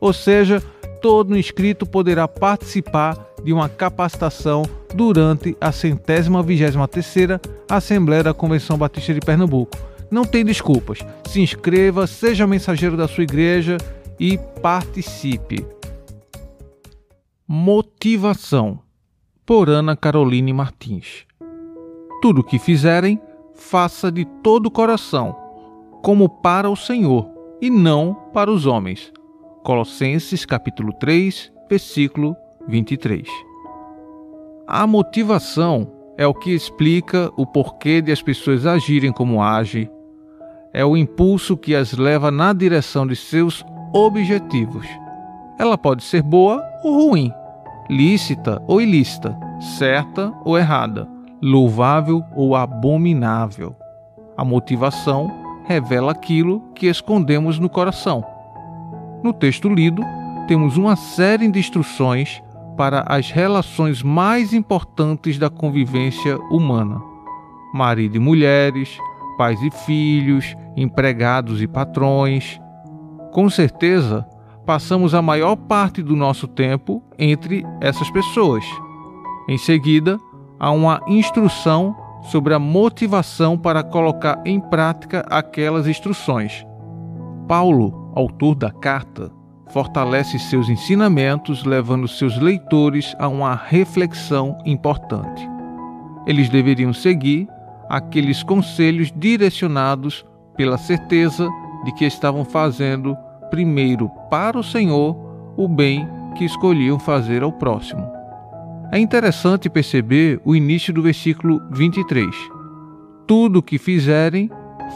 [0.00, 0.62] Ou seja,
[1.00, 8.76] todo inscrito poderá participar de uma capacitação durante a centésima vigésima terceira Assembleia da Convenção
[8.76, 9.76] Batista de Pernambuco.
[10.10, 10.98] Não tem desculpas.
[11.26, 13.76] Se inscreva, seja mensageiro da sua igreja
[14.18, 15.66] e participe.
[17.46, 18.80] Motivação
[19.44, 21.24] por Ana Caroline Martins.
[22.20, 23.20] Tudo o que fizerem,
[23.54, 25.36] faça de todo o coração,
[26.02, 27.28] como para o Senhor
[27.60, 29.12] e não para os homens.
[29.62, 32.36] Colossenses capítulo 3, versículo
[32.68, 33.28] 23.
[34.66, 39.88] A motivação é o que explica o porquê de as pessoas agirem como agem,
[40.72, 44.86] é o impulso que as leva na direção de seus objetivos.
[45.58, 47.32] Ela pode ser boa ou ruim,
[47.88, 49.36] lícita ou ilícita,
[49.78, 51.08] certa ou errada,
[51.40, 53.74] louvável ou abominável.
[54.36, 55.30] A motivação
[55.64, 58.24] revela aquilo que escondemos no coração.
[59.22, 60.02] No texto lido,
[60.46, 62.42] temos uma série de instruções
[62.76, 67.00] para as relações mais importantes da convivência humana:
[67.72, 68.98] marido e mulheres,
[69.36, 72.60] pais e filhos, empregados e patrões.
[73.32, 74.26] Com certeza,
[74.64, 78.64] passamos a maior parte do nosso tempo entre essas pessoas.
[79.48, 80.18] Em seguida,
[80.58, 86.66] há uma instrução sobre a motivação para colocar em prática aquelas instruções.
[87.46, 89.30] Paulo, autor da carta,
[89.68, 95.48] fortalece seus ensinamentos, levando seus leitores a uma reflexão importante.
[96.26, 97.48] Eles deveriam seguir
[97.88, 100.24] aqueles conselhos direcionados
[100.56, 101.48] pela certeza
[101.84, 103.16] de que estavam fazendo
[103.50, 105.16] primeiro para o Senhor
[105.56, 108.06] o bem que escolhiam fazer ao próximo.
[108.92, 112.26] É interessante perceber o início do versículo 23.
[113.26, 114.50] Tudo o que fizerem,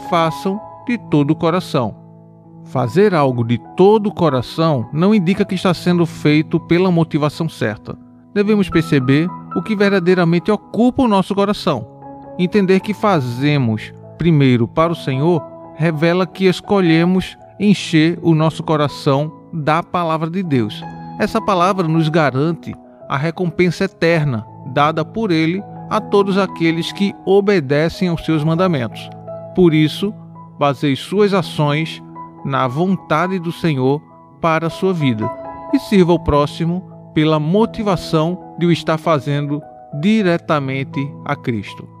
[0.09, 1.95] façam de todo o coração.
[2.65, 7.97] Fazer algo de todo o coração não indica que está sendo feito pela motivação certa.
[8.33, 12.00] Devemos perceber o que verdadeiramente ocupa o nosso coração
[12.37, 15.41] Entender que fazemos primeiro para o Senhor
[15.75, 20.81] revela que escolhemos encher o nosso coração da palavra de Deus.
[21.19, 22.73] Essa palavra nos garante
[23.09, 29.09] a recompensa eterna dada por Ele a todos aqueles que obedecem aos seus mandamentos.
[29.55, 30.13] Por isso,
[30.57, 32.01] baseie suas ações
[32.45, 34.01] na vontade do Senhor
[34.39, 35.29] para a sua vida
[35.73, 39.61] e sirva o próximo pela motivação de o estar fazendo
[39.99, 42.00] diretamente a Cristo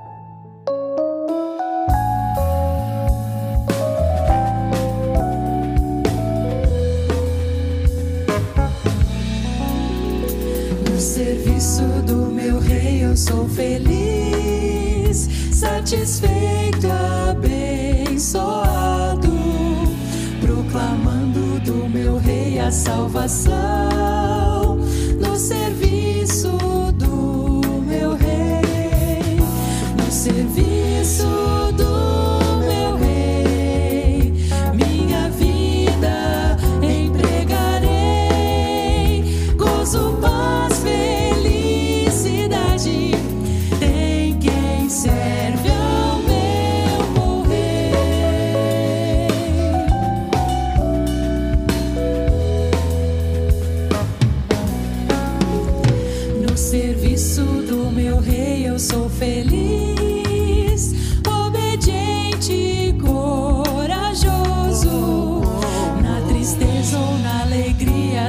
[11.01, 16.87] Serviço do meu rei eu sou feliz, satisfeito,
[17.29, 19.31] abençoado,
[20.39, 21.41] proclamando
[22.71, 24.77] salvação
[25.19, 26.49] no serviço
[26.93, 29.37] do meu rei,
[29.97, 30.70] no serviço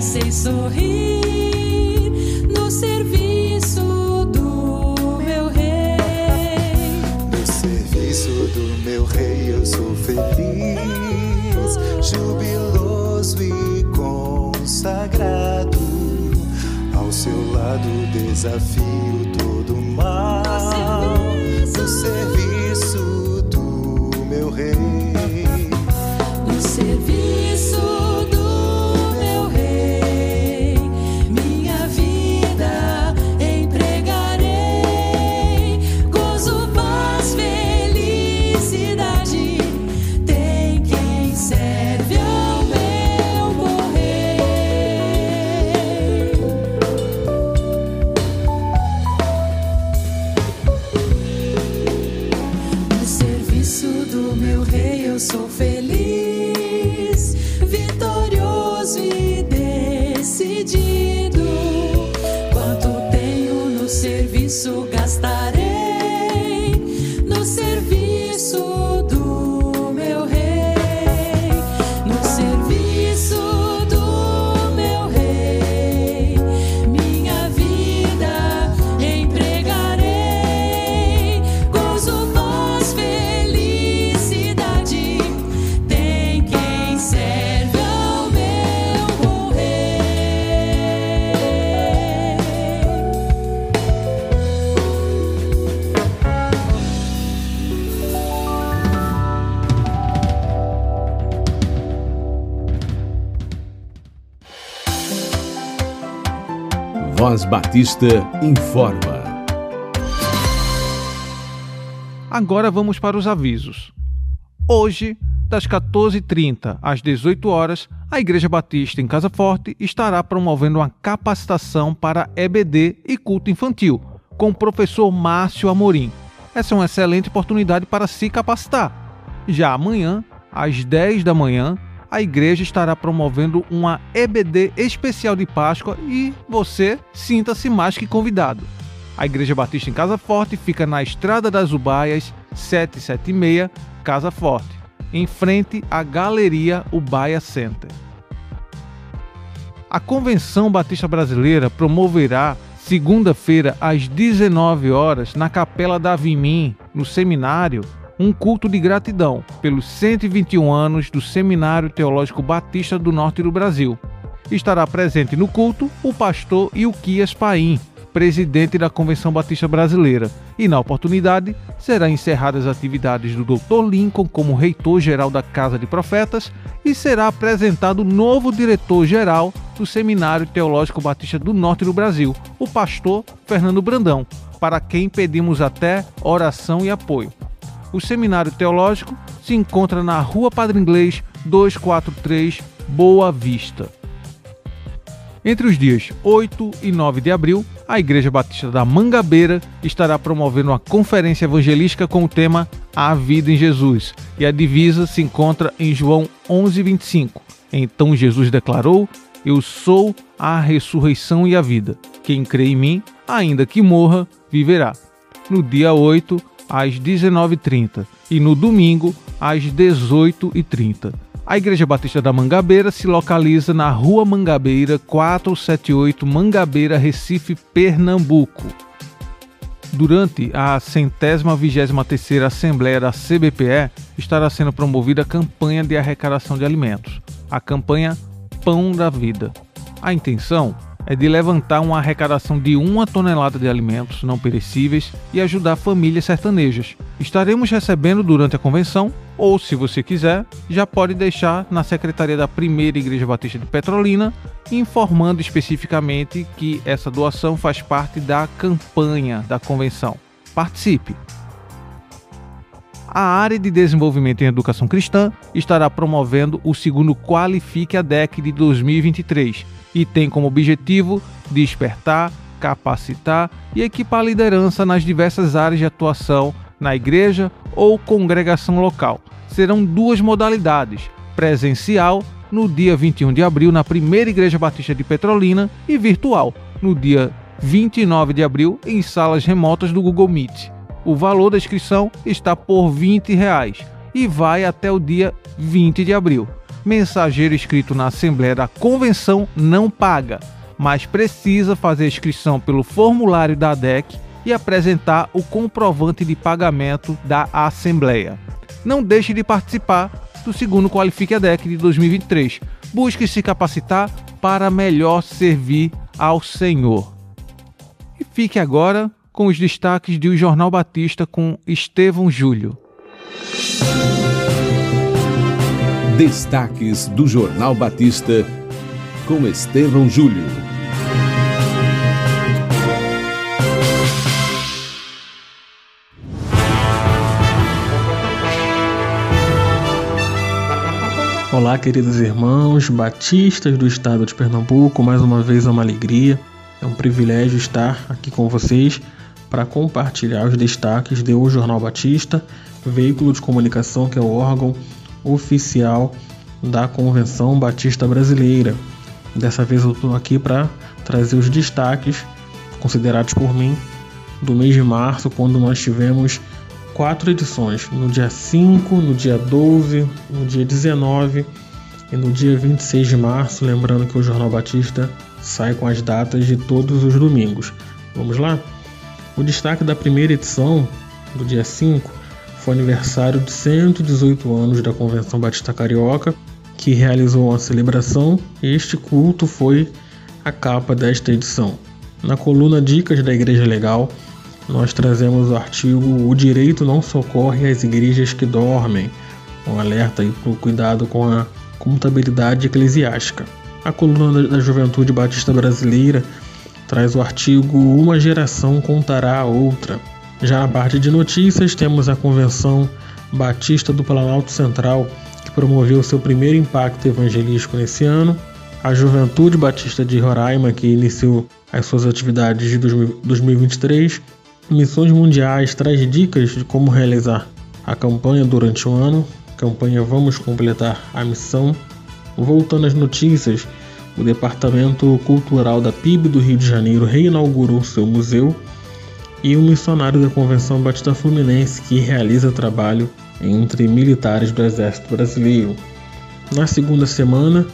[0.02, 1.22] sei sorrir.
[2.48, 5.96] No serviço do meu rei.
[7.30, 11.78] No serviço do meu rei eu sou feliz,
[12.10, 15.78] jubiloso e consagrado.
[16.94, 20.42] Ao seu lado desafio todo mal.
[21.64, 24.74] No serviço do meu rei.
[26.46, 27.51] No serviço
[107.52, 108.06] Batista
[108.42, 109.44] informa.
[112.30, 113.92] Agora vamos para os avisos.
[114.66, 115.18] Hoje,
[115.50, 121.92] das 14h30 às 18 horas, a Igreja Batista em Casa Forte estará promovendo uma capacitação
[121.92, 124.00] para EBD e culto infantil,
[124.38, 126.10] com o professor Márcio Amorim.
[126.54, 128.90] Essa é uma excelente oportunidade para se capacitar.
[129.46, 131.76] Já amanhã, às 10 da manhã,
[132.12, 138.62] a igreja estará promovendo uma EBD especial de Páscoa e você sinta-se mais que convidado.
[139.16, 143.70] A Igreja Batista em Casa Forte fica na Estrada das Ubaias, 776,
[144.04, 144.78] Casa Forte,
[145.10, 147.90] em frente à Galeria Ubaia Center.
[149.88, 157.82] A Convenção Batista Brasileira promoverá segunda-feira às 19 horas na Capela da Vimim, no seminário,
[158.22, 163.98] um culto de gratidão pelos 121 anos do Seminário Teológico Batista do Norte do Brasil.
[164.48, 167.80] Estará presente no culto o pastor Ilquias Paim,
[168.12, 173.88] presidente da Convenção Batista Brasileira, e na oportunidade serão encerradas as atividades do Dr.
[173.90, 176.52] Lincoln como reitor-geral da Casa de Profetas
[176.84, 182.68] e será apresentado o novo diretor-geral do Seminário Teológico Batista do Norte do Brasil, o
[182.68, 184.24] pastor Fernando Brandão,
[184.60, 187.32] para quem pedimos até oração e apoio.
[187.92, 193.90] O Seminário Teológico se encontra na Rua Padre Inglês 243, Boa Vista.
[195.44, 200.70] Entre os dias 8 e 9 de abril, a Igreja Batista da Mangabeira estará promovendo
[200.70, 205.74] uma conferência evangelística com o tema A Vida em Jesus, e a divisa se encontra
[205.78, 207.42] em João 11:25.
[207.72, 209.08] Então Jesus declarou:
[209.44, 211.98] Eu sou a ressurreição e a vida.
[212.22, 214.92] Quem crê em mim, ainda que morra, viverá.
[215.50, 216.40] No dia 8,
[216.72, 221.12] às 19h30 e no domingo, às 18h30.
[221.44, 228.62] A Igreja Batista da Mangabeira se localiza na Rua Mangabeira 478, Mangabeira, Recife, Pernambuco.
[229.92, 236.56] Durante a centésima vigésima terceira Assembleia da CBPE, estará sendo promovida a campanha de arrecadação
[236.56, 238.16] de alimentos, a campanha
[238.64, 239.52] Pão da Vida.
[240.00, 240.74] A intenção
[241.06, 246.24] é de levantar uma arrecadação de uma tonelada de alimentos não perecíveis e ajudar famílias
[246.24, 246.96] sertanejas.
[247.18, 252.48] Estaremos recebendo durante a convenção, ou se você quiser, já pode deixar na secretaria da
[252.48, 254.32] Primeira Igreja Batista de Petrolina,
[254.70, 260.16] informando especificamente que essa doação faz parte da campanha da convenção.
[260.54, 261.14] Participe!
[263.14, 268.50] a área de desenvolvimento em educação cristã estará promovendo o segundo Qualifique a DEC de
[268.52, 271.20] 2023 e tem como objetivo
[271.50, 278.80] despertar, capacitar e equipar a liderança nas diversas áreas de atuação na igreja ou congregação
[278.80, 279.20] local.
[279.48, 285.70] Serão duas modalidades: presencial no dia 21 de abril na Primeira Igreja Batista de Petrolina
[285.88, 287.30] e virtual no dia
[287.60, 290.70] 29 de abril em salas remotas do Google Meet.
[291.04, 293.78] O valor da inscrição está por 20 reais
[294.14, 296.46] e vai até o dia 20 de abril.
[296.84, 300.40] Mensageiro inscrito na Assembleia da Convenção não paga,
[300.76, 307.48] mas precisa fazer inscrição pelo formulário da DEC e apresentar o comprovante de pagamento da
[307.52, 308.38] Assembleia.
[308.84, 310.10] Não deixe de participar
[310.44, 312.60] do segundo Qualifique a DEC de 2023.
[312.92, 314.10] Busque se capacitar
[314.40, 317.14] para melhor servir ao Senhor.
[318.18, 322.76] E fique agora com os destaques de O Jornal Batista com Estevão Júlio.
[326.24, 328.46] Destaques do Jornal Batista
[329.26, 330.44] com Estevão Júlio.
[341.52, 346.38] Olá, queridos irmãos batistas do estado de Pernambuco, mais uma vez é uma alegria,
[346.80, 349.00] é um privilégio estar aqui com vocês
[349.50, 352.44] para compartilhar os destaques do Jornal Batista,
[352.86, 354.72] veículo de comunicação que é o órgão
[355.24, 356.14] oficial
[356.62, 358.74] da Convenção Batista Brasileira.
[359.34, 360.68] Dessa vez eu estou aqui para
[361.04, 362.24] trazer os destaques
[362.80, 363.76] considerados por mim
[364.42, 366.40] do mês de março, quando nós tivemos
[366.92, 371.46] quatro edições, no dia 5, no dia 12, no dia 19
[372.10, 375.08] e no dia 26 de março, lembrando que o Jornal Batista
[375.40, 377.72] sai com as datas de todos os domingos.
[378.14, 378.58] Vamos lá?
[379.36, 380.86] O destaque da primeira edição,
[381.34, 382.10] do dia 5,
[382.64, 386.32] foi aniversário de 118 anos da Convenção Batista Carioca,
[386.76, 389.90] que realizou uma celebração e este culto foi
[390.44, 391.76] a capa desta edição.
[392.22, 394.08] Na coluna Dicas da Igreja Legal,
[394.68, 399.10] nós trazemos o artigo O Direito Não Socorre às Igrejas que Dormem,
[399.66, 401.44] um alerta para o cuidado com a
[401.80, 403.44] contabilidade eclesiástica.
[403.84, 406.22] A coluna da Juventude Batista Brasileira
[406.86, 409.98] traz o artigo Uma Geração Contará a Outra.
[410.42, 412.90] Já na parte de notícias, temos a Convenção
[413.32, 415.06] Batista do Planalto Central,
[415.44, 418.36] que promoveu seu primeiro impacto evangelístico nesse ano,
[418.82, 424.20] a Juventude Batista de Roraima, que iniciou as suas atividades de 2023,
[424.68, 427.46] Missões Mundiais traz dicas de como realizar
[427.86, 429.24] a campanha durante o ano,
[429.56, 431.74] campanha Vamos Completar a Missão.
[432.36, 433.68] Voltando às notícias,
[434.18, 438.56] o Departamento Cultural da PIB do Rio de Janeiro reinaugurou seu museu
[439.42, 445.74] e um missionário da Convenção Batista Fluminense que realiza trabalho entre militares do Exército Brasileiro.
[446.54, 447.66] Na segunda semana,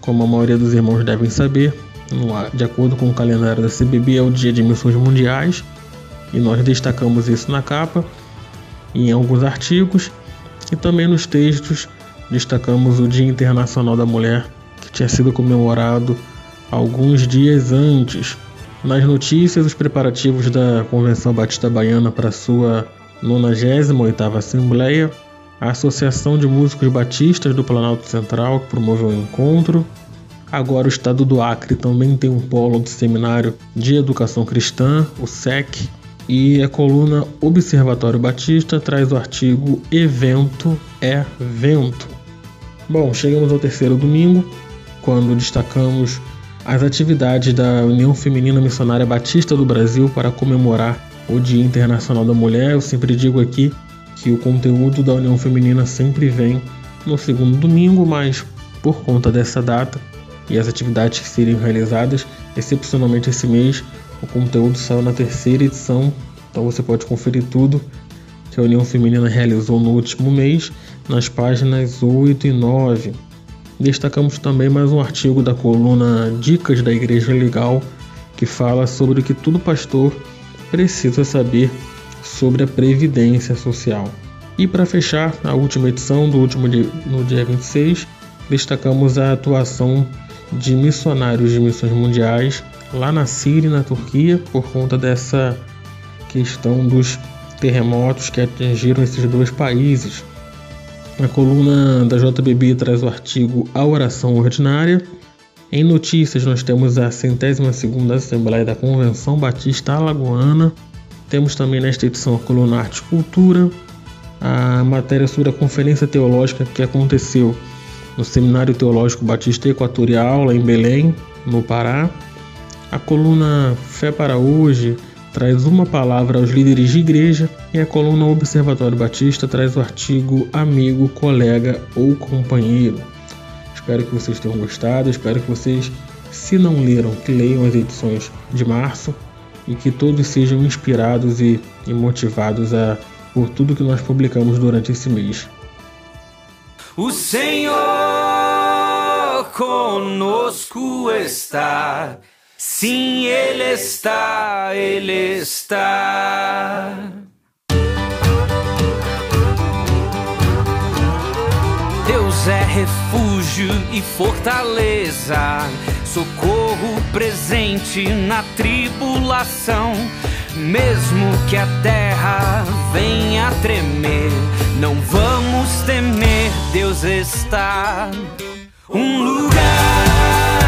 [0.00, 1.74] como a maioria dos irmãos devem saber,
[2.54, 5.64] de acordo com o calendário da CBB, é o Dia de Missões Mundiais
[6.32, 8.04] e nós destacamos isso na capa
[8.94, 10.10] em alguns artigos
[10.72, 11.88] e também nos textos
[12.30, 14.46] destacamos o Dia Internacional da Mulher
[14.80, 16.16] que tinha sido comemorado
[16.70, 18.36] alguns dias antes.
[18.84, 22.86] Nas notícias, os preparativos da Convenção Batista Baiana para sua
[23.22, 25.10] 98ª Assembleia,
[25.60, 29.84] a Associação de Músicos Batistas do Planalto Central, que promoveu o encontro.
[30.50, 35.26] Agora o Estado do Acre também tem um polo do Seminário de Educação Cristã, o
[35.26, 35.88] SEC,
[36.28, 42.06] e a coluna Observatório Batista traz o artigo Evento é Vento.
[42.88, 44.48] Bom, chegamos ao terceiro domingo,
[45.02, 46.20] quando destacamos
[46.68, 52.34] as atividades da União Feminina Missionária Batista do Brasil para comemorar o Dia Internacional da
[52.34, 52.72] Mulher.
[52.72, 53.72] Eu sempre digo aqui
[54.16, 56.60] que o conteúdo da União Feminina sempre vem
[57.06, 58.44] no segundo domingo, mas
[58.82, 59.98] por conta dessa data
[60.50, 63.82] e as atividades que seriam realizadas, excepcionalmente esse mês,
[64.22, 66.12] o conteúdo saiu na terceira edição,
[66.50, 67.80] então você pode conferir tudo
[68.50, 70.70] que a União Feminina realizou no último mês
[71.08, 73.27] nas páginas 8 e 9.
[73.80, 77.80] Destacamos também mais um artigo da coluna Dicas da Igreja Legal,
[78.36, 80.12] que fala sobre o que todo pastor
[80.68, 81.70] precisa saber
[82.20, 84.12] sobre a previdência social.
[84.58, 88.04] E para fechar a última edição do último dia, no dia 26,
[88.50, 90.04] destacamos a atuação
[90.52, 95.56] de missionários de missões mundiais lá na Síria e na Turquia por conta dessa
[96.28, 97.16] questão dos
[97.60, 100.24] terremotos que atingiram esses dois países.
[101.20, 105.02] A coluna da JBB traz o artigo A Oração Ordinária.
[105.72, 110.72] Em notícias, nós temos a centésima segunda Assembleia da Convenção Batista Alagoana.
[111.28, 113.68] Temos também nesta edição a coluna Arte e Cultura,
[114.40, 117.52] a matéria sobre a conferência teológica que aconteceu
[118.16, 121.12] no Seminário Teológico Batista Equatorial, lá em Belém,
[121.44, 122.08] no Pará.
[122.92, 124.96] A coluna Fé para Hoje
[125.32, 130.48] traz uma palavra aos líderes de igreja e a coluna Observatório Batista traz o artigo
[130.52, 133.00] Amigo, Colega ou Companheiro.
[133.74, 135.90] Espero que vocês tenham gostado, espero que vocês,
[136.30, 139.14] se não leram, que leiam as edições de março
[139.66, 142.98] e que todos sejam inspirados e, e motivados a,
[143.32, 145.48] por tudo que nós publicamos durante esse mês.
[146.96, 147.76] O Senhor
[149.54, 152.18] conosco está.
[152.60, 156.92] Sim, Ele está, Ele está.
[162.04, 165.70] Deus é refúgio e fortaleza,
[166.04, 169.92] socorro presente na tribulação.
[170.56, 174.32] Mesmo que a terra venha tremer,
[174.80, 178.10] não vamos temer, Deus está.
[178.90, 180.67] Um lugar,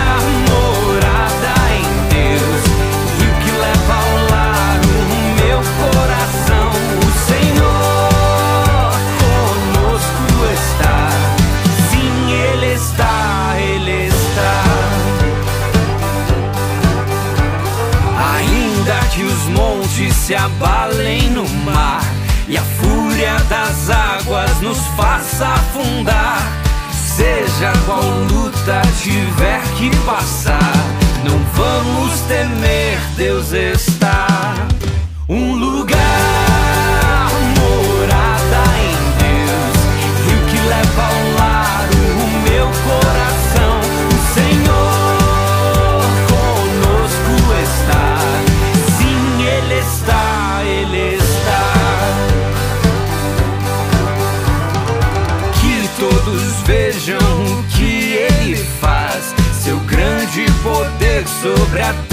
[20.30, 22.04] se abalem no mar
[22.46, 26.40] e a fúria das águas nos faça afundar.
[26.92, 28.00] Seja qual
[28.30, 30.72] luta tiver que passar,
[31.60, 34.29] vamos temer, Deus está.
[61.42, 62.09] Poder sobre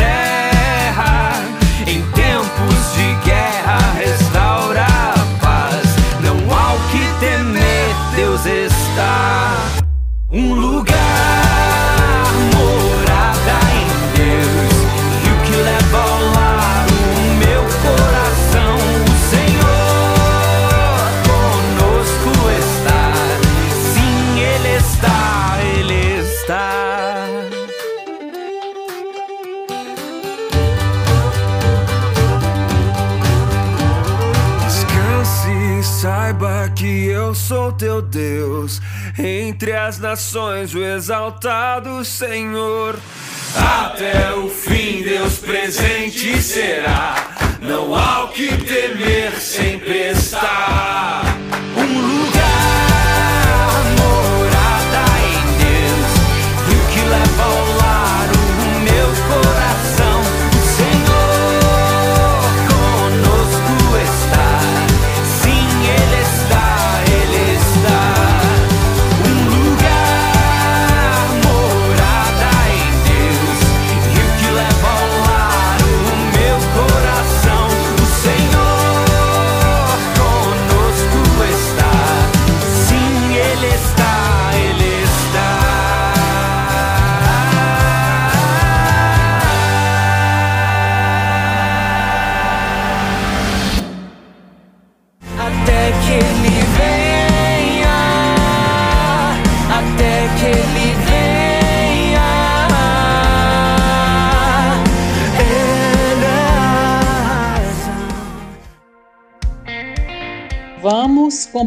[39.98, 43.00] as nações, o exaltado Senhor.
[43.56, 47.17] Até o fim, Deus presente será.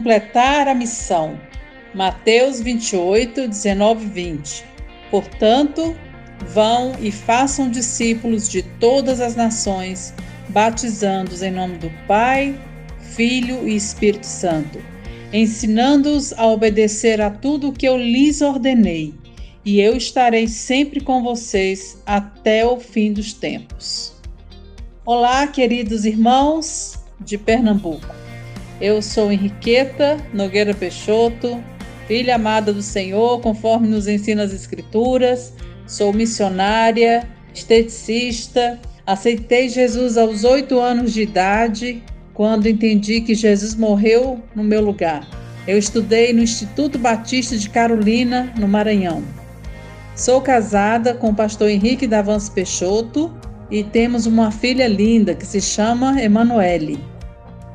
[0.01, 1.39] Completar a missão.
[1.95, 4.65] Mateus 28, 19 e 20.
[5.11, 5.95] Portanto,
[6.47, 10.15] vão e façam discípulos de todas as nações,
[10.49, 12.59] batizando-os em nome do Pai,
[13.15, 14.79] Filho e Espírito Santo,
[15.35, 19.13] ensinando-os a obedecer a tudo o que eu lhes ordenei,
[19.67, 24.15] e eu estarei sempre com vocês até o fim dos tempos.
[25.05, 28.20] Olá, queridos irmãos de Pernambuco.
[28.81, 31.63] Eu sou Henriqueta Nogueira Peixoto,
[32.09, 35.53] filha amada do Senhor, conforme nos ensina as Escrituras.
[35.87, 38.81] sou missionária, esteticista.
[39.07, 45.29] Aceitei Jesus aos oito anos de idade, quando entendi que Jesus morreu no meu lugar.
[45.67, 49.23] Eu estudei no Instituto Batista de Carolina, no Maranhão.
[50.17, 53.31] Sou casada com o pastor Henrique Davans Peixoto
[53.71, 57.10] e temos uma filha linda que se chama Emanuele.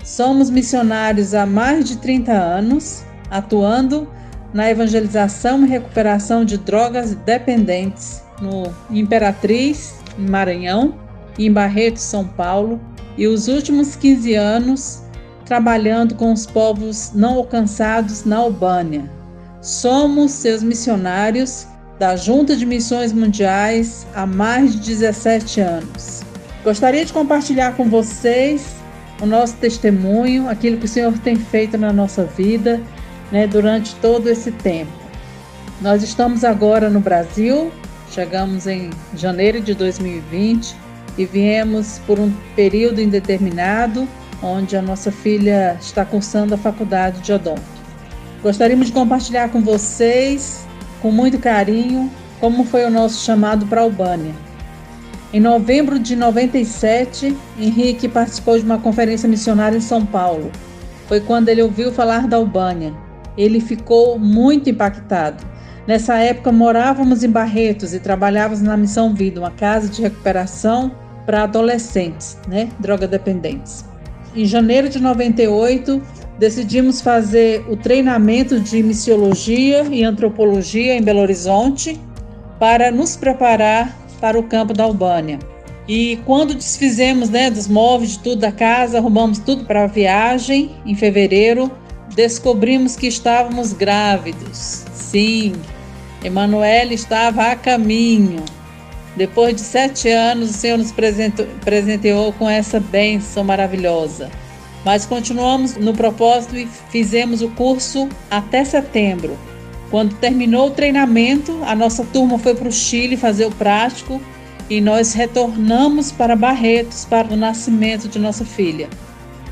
[0.06, 4.08] Somos missionários há mais de 30 anos, atuando
[4.54, 10.94] na evangelização e recuperação de drogas dependentes no Imperatriz, em Maranhão,
[11.40, 12.80] e em Barreto, São Paulo,
[13.18, 15.02] e os últimos 15 anos
[15.44, 19.10] trabalhando com os povos não alcançados na Albânia.
[19.60, 21.66] Somos seus missionários
[21.98, 26.22] da Junta de Missões Mundiais há mais de 17 anos.
[26.64, 28.85] Gostaria de compartilhar com vocês
[29.22, 32.82] o nosso testemunho, aquilo que o Senhor tem feito na nossa vida
[33.32, 34.92] né, durante todo esse tempo.
[35.82, 37.72] Nós estamos agora no Brasil,
[38.12, 40.76] chegamos em janeiro de 2020
[41.18, 44.08] e viemos por um período indeterminado,
[44.42, 47.62] onde a nossa filha está cursando a faculdade de odonto.
[48.42, 50.66] Gostaríamos de compartilhar com vocês
[51.02, 54.34] com muito carinho como foi o nosso chamado para a Albânia.
[55.36, 60.50] Em novembro de 97, Henrique participou de uma conferência missionária em São Paulo.
[61.10, 62.94] Foi quando ele ouviu falar da Albânia.
[63.38, 65.44] Ele ficou muito impactado.
[65.86, 70.90] Nessa época morávamos em Barretos e trabalhávamos na Missão Vida, uma casa de recuperação
[71.26, 73.84] para adolescentes, né, droga dependentes.
[74.34, 76.02] Em janeiro de 98,
[76.40, 82.00] decidimos fazer o treinamento de missiologia e antropologia em Belo Horizonte
[82.58, 85.40] para nos preparar para o campo da Albânia.
[85.88, 90.76] E quando desfizemos né, dos móveis, de tudo da casa, arrumamos tudo para a viagem,
[90.86, 91.72] em fevereiro,
[92.16, 94.84] descobrimos que estávamos grávidos.
[94.94, 95.54] Sim,
[96.24, 98.44] Emanuele estava a caminho.
[99.16, 100.92] Depois de sete anos, o Senhor nos
[101.64, 104.30] presenteou com essa bênção maravilhosa.
[104.84, 109.38] Mas continuamos no propósito e fizemos o curso até setembro.
[109.90, 114.22] Quando terminou o treinamento, a nossa turma foi para o Chile fazer o prático
[114.70, 118.90] e nós retornamos para Barretos para o nascimento de nossa filha.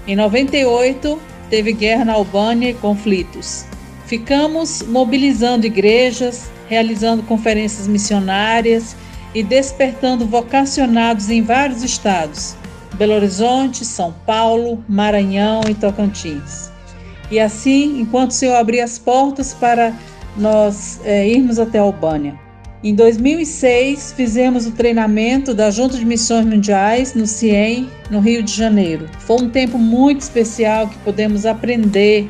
[0.08, 1.20] Em 98,
[1.50, 3.66] teve guerra na Albânia e conflitos.
[4.06, 8.96] Ficamos mobilizando igrejas, realizando conferências missionárias
[9.34, 12.56] e despertando vocacionados em vários estados.
[12.96, 16.72] Belo Horizonte, São Paulo, Maranhão e Tocantins.
[17.32, 19.94] E assim, enquanto o Senhor abria as portas para
[20.38, 22.40] nós é, irmos até a Albânia.
[22.84, 28.52] Em 2006, fizemos o treinamento da Junta de Missões Mundiais no CIEM, no Rio de
[28.52, 29.08] Janeiro.
[29.20, 32.30] Foi um tempo muito especial que podemos aprender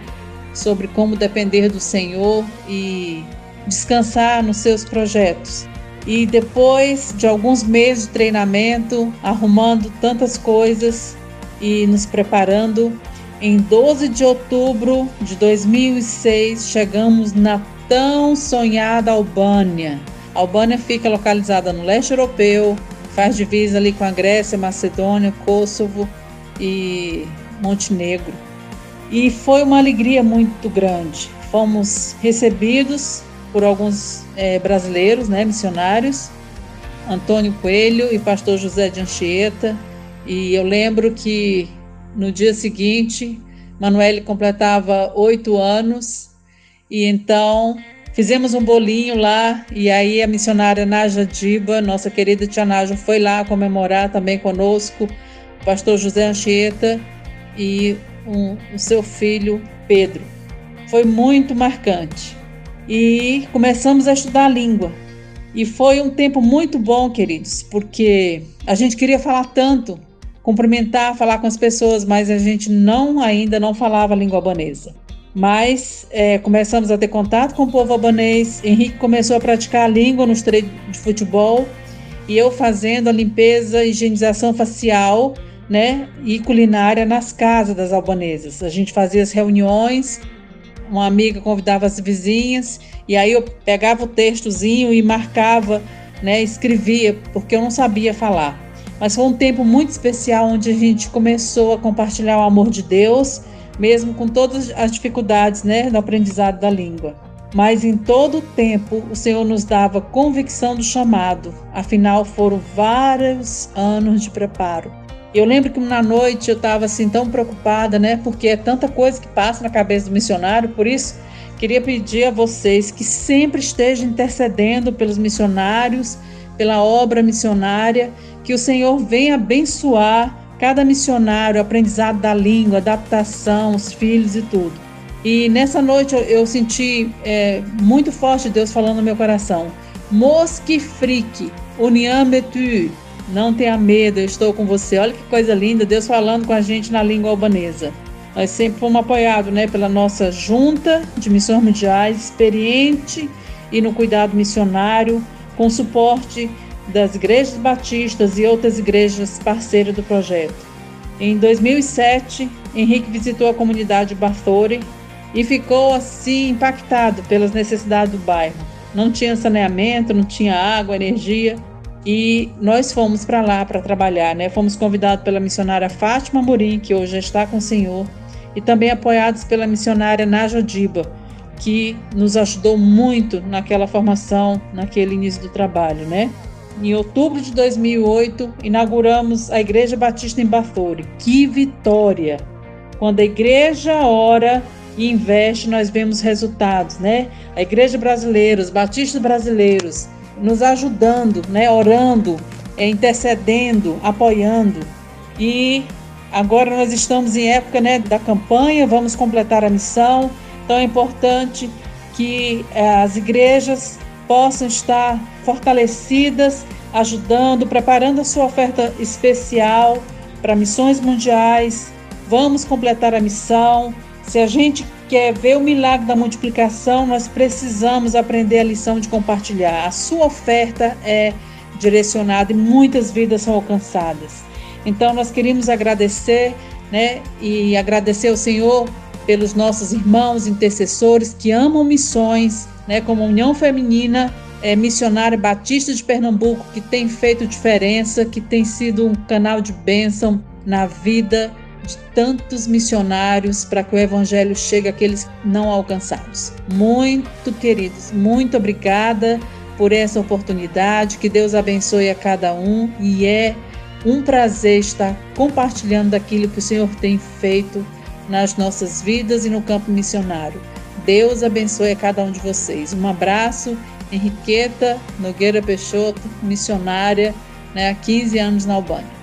[0.54, 3.24] sobre como depender do Senhor e
[3.66, 5.68] descansar nos seus projetos.
[6.06, 11.16] E depois de alguns meses de treinamento, arrumando tantas coisas
[11.60, 12.94] e nos preparando,
[13.42, 17.60] em 12 de outubro de 2006 chegamos na
[17.93, 19.99] tão sonhada Albânia.
[20.34, 22.75] A Albânia fica localizada no leste europeu,
[23.12, 26.10] faz divisa ali com a Grécia, Macedônia, Kosovo
[26.60, 27.27] e
[27.62, 28.34] Montenegro.
[29.12, 31.29] E foi uma alegria muito grande.
[31.51, 36.32] Fomos recebidos por alguns é, brasileiros, né, missionários,
[37.08, 39.77] Antônio Coelho e pastor José de Anchieta.
[40.25, 41.69] E eu lembro que
[42.15, 43.39] no dia seguinte,
[43.79, 46.33] Manuele completava oito anos
[46.89, 47.78] e então
[48.13, 53.19] fizemos um bolinho lá e aí a missionária Naja Diba, nossa querida tia Naja, foi
[53.19, 55.08] lá comemorar também conosco,
[55.62, 57.00] o pastor José Anchieta
[57.58, 60.22] e um, o seu filho Pedro.
[60.89, 62.36] Foi muito marcante
[62.88, 64.91] e começamos a estudar a língua.
[65.56, 70.00] E foi um tempo muito bom, queridos, porque a gente queria falar tanto,
[70.41, 74.96] cumprimentar, falar com as pessoas, mas a gente não ainda não falava a língua albanesa.
[75.34, 78.62] Mas é, começamos a ter contato com o povo albanês.
[78.63, 81.67] Henrique começou a praticar a língua nos treinos de futebol
[82.28, 85.34] e eu fazendo a limpeza higienização facial
[85.67, 88.62] né, e culinária nas casas das albanesas.
[88.62, 90.22] A gente fazia as reuniões
[90.89, 95.82] uma amiga convidava as vizinhas e aí eu pegava o textozinho e marcava,
[96.22, 98.60] né, escrevia, porque eu não sabia falar.
[99.00, 102.84] Mas foi um tempo muito especial onde a gente começou a compartilhar o amor de
[102.84, 103.41] Deus,
[103.79, 107.15] mesmo com todas as dificuldades, né, do aprendizado da língua.
[107.53, 113.69] Mas em todo o tempo o Senhor nos dava convicção do chamado, afinal foram vários
[113.75, 114.91] anos de preparo.
[115.33, 118.17] Eu lembro que na noite eu estava assim tão preocupada, né?
[118.23, 121.33] Porque é tanta coisa que passa na cabeça do missionário, por isso que
[121.63, 126.17] Queria pedir a vocês que sempre estejam intercedendo pelos missionários,
[126.57, 128.12] pela obra missionária,
[128.43, 134.71] que o Senhor venha abençoar cada missionário, aprendizado da língua, adaptação, os filhos e tudo.
[135.21, 139.67] E nessa noite eu, eu senti é, muito forte Deus falando no meu coração.
[140.10, 142.89] Mosque frique, uniam tu.
[143.34, 144.97] Não tenha medo, eu estou com você.
[144.97, 147.91] Olha que coisa linda, Deus falando com a gente na língua albanesa.
[148.34, 153.30] Nós sempre fomos apoiados né, pela nossa junta de missões mundiais, experiente
[153.69, 155.21] e no cuidado missionário,
[155.58, 156.49] com suporte
[156.88, 160.54] das igrejas batistas e outras igrejas parceiras do projeto.
[161.19, 164.82] Em 2007, Henrique visitou a comunidade Bathore
[165.34, 168.56] e ficou assim impactado pelas necessidades do bairro.
[168.93, 171.56] Não tinha saneamento, não tinha água, energia
[172.06, 174.50] e nós fomos para lá para trabalhar, né?
[174.50, 178.06] Fomos convidados pela missionária Fátima Morim, que hoje está com o Senhor,
[178.56, 181.04] e também apoiados pela missionária Najodiba,
[181.58, 186.30] que nos ajudou muito naquela formação, naquele início do trabalho, né?
[186.84, 191.06] Em outubro de 2008, inauguramos a Igreja Batista em Bathore.
[191.17, 192.38] Que vitória!
[193.00, 194.62] Quando a igreja ora
[194.98, 197.30] e investe, nós vemos resultados, né?
[197.56, 200.10] A igreja brasileira, os batistas brasileiros,
[200.41, 201.72] nos ajudando, né?
[201.72, 202.36] Orando,
[202.78, 204.82] intercedendo, apoiando.
[205.39, 205.84] E
[206.34, 210.32] Agora nós estamos em época né, da campanha, vamos completar a missão,
[210.65, 211.69] então é importante
[212.15, 220.01] que eh, as igrejas possam estar fortalecidas, ajudando, preparando a sua oferta especial
[220.41, 221.91] para missões mundiais.
[222.27, 223.93] Vamos completar a missão.
[224.23, 229.07] Se a gente quer ver o milagre da multiplicação, nós precisamos aprender a lição de
[229.07, 229.86] compartilhar.
[229.86, 231.33] A sua oferta é
[231.79, 234.43] direcionada e muitas vidas são alcançadas.
[234.86, 236.55] Então nós queríamos agradecer,
[236.91, 238.88] né, e agradecer ao Senhor
[239.25, 245.93] pelos nossos irmãos intercessores que amam missões, né, como a União Feminina é, Missionária Batista
[245.93, 251.51] de Pernambuco, que tem feito diferença, que tem sido um canal de bênção na vida
[251.86, 256.53] de tantos missionários para que o evangelho chegue àqueles não alcançados.
[256.73, 259.39] Muito queridos, muito obrigada
[259.77, 263.55] por essa oportunidade, que Deus abençoe a cada um e é
[264.05, 267.86] um prazer estar compartilhando daquilo que o Senhor tem feito
[268.29, 270.62] nas nossas vidas e no campo missionário.
[271.05, 272.93] Deus abençoe a cada um de vocês.
[272.93, 273.77] Um abraço,
[274.12, 277.33] Henriqueta Nogueira Peixoto, missionária
[277.73, 279.22] né, há 15 anos na Albânia.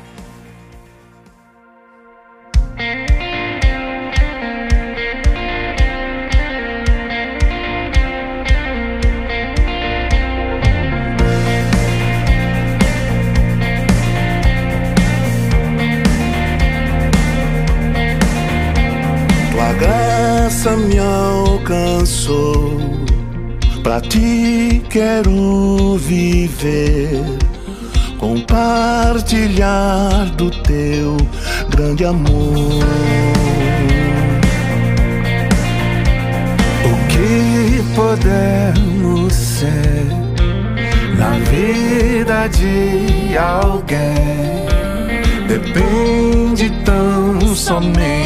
[24.01, 27.23] Pra ti quero viver,
[28.19, 31.19] compartilhar do teu
[31.69, 32.83] grande amor.
[36.87, 40.07] O que podemos ser
[41.19, 44.65] na vida de alguém
[45.47, 48.20] depende tão somente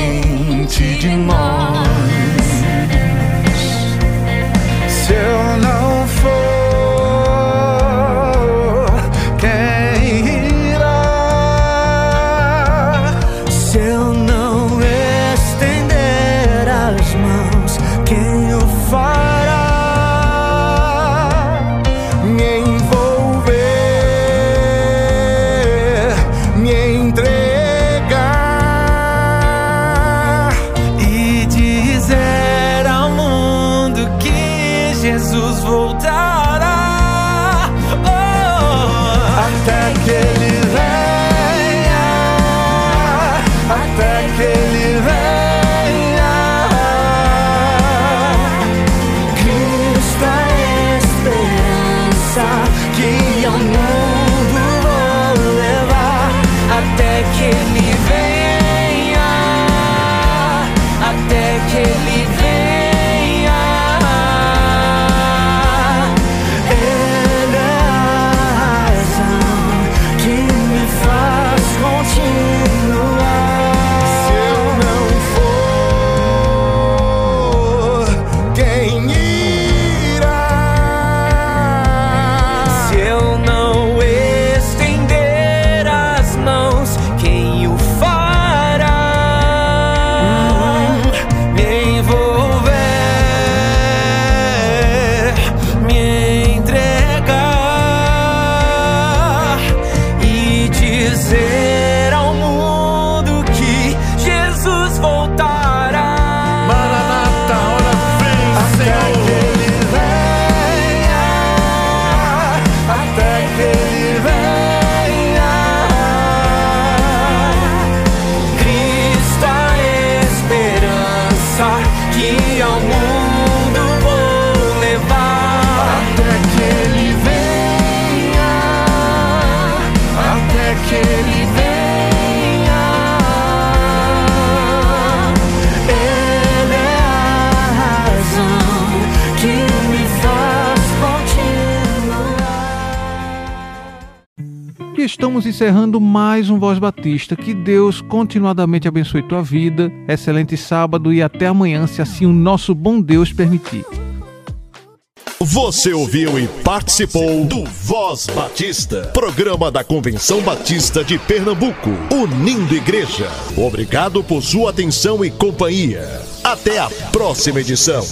[145.25, 147.35] estamos encerrando mais um Voz Batista.
[147.35, 149.91] Que Deus continuadamente abençoe tua vida.
[150.07, 153.87] Excelente sábado e até amanhã, se assim o nosso bom Deus permitir.
[155.41, 163.31] Você ouviu e participou do Voz Batista, programa da Convenção Batista de Pernambuco, unindo igreja.
[163.57, 166.07] Obrigado por sua atenção e companhia.
[166.45, 168.05] Até a próxima edição.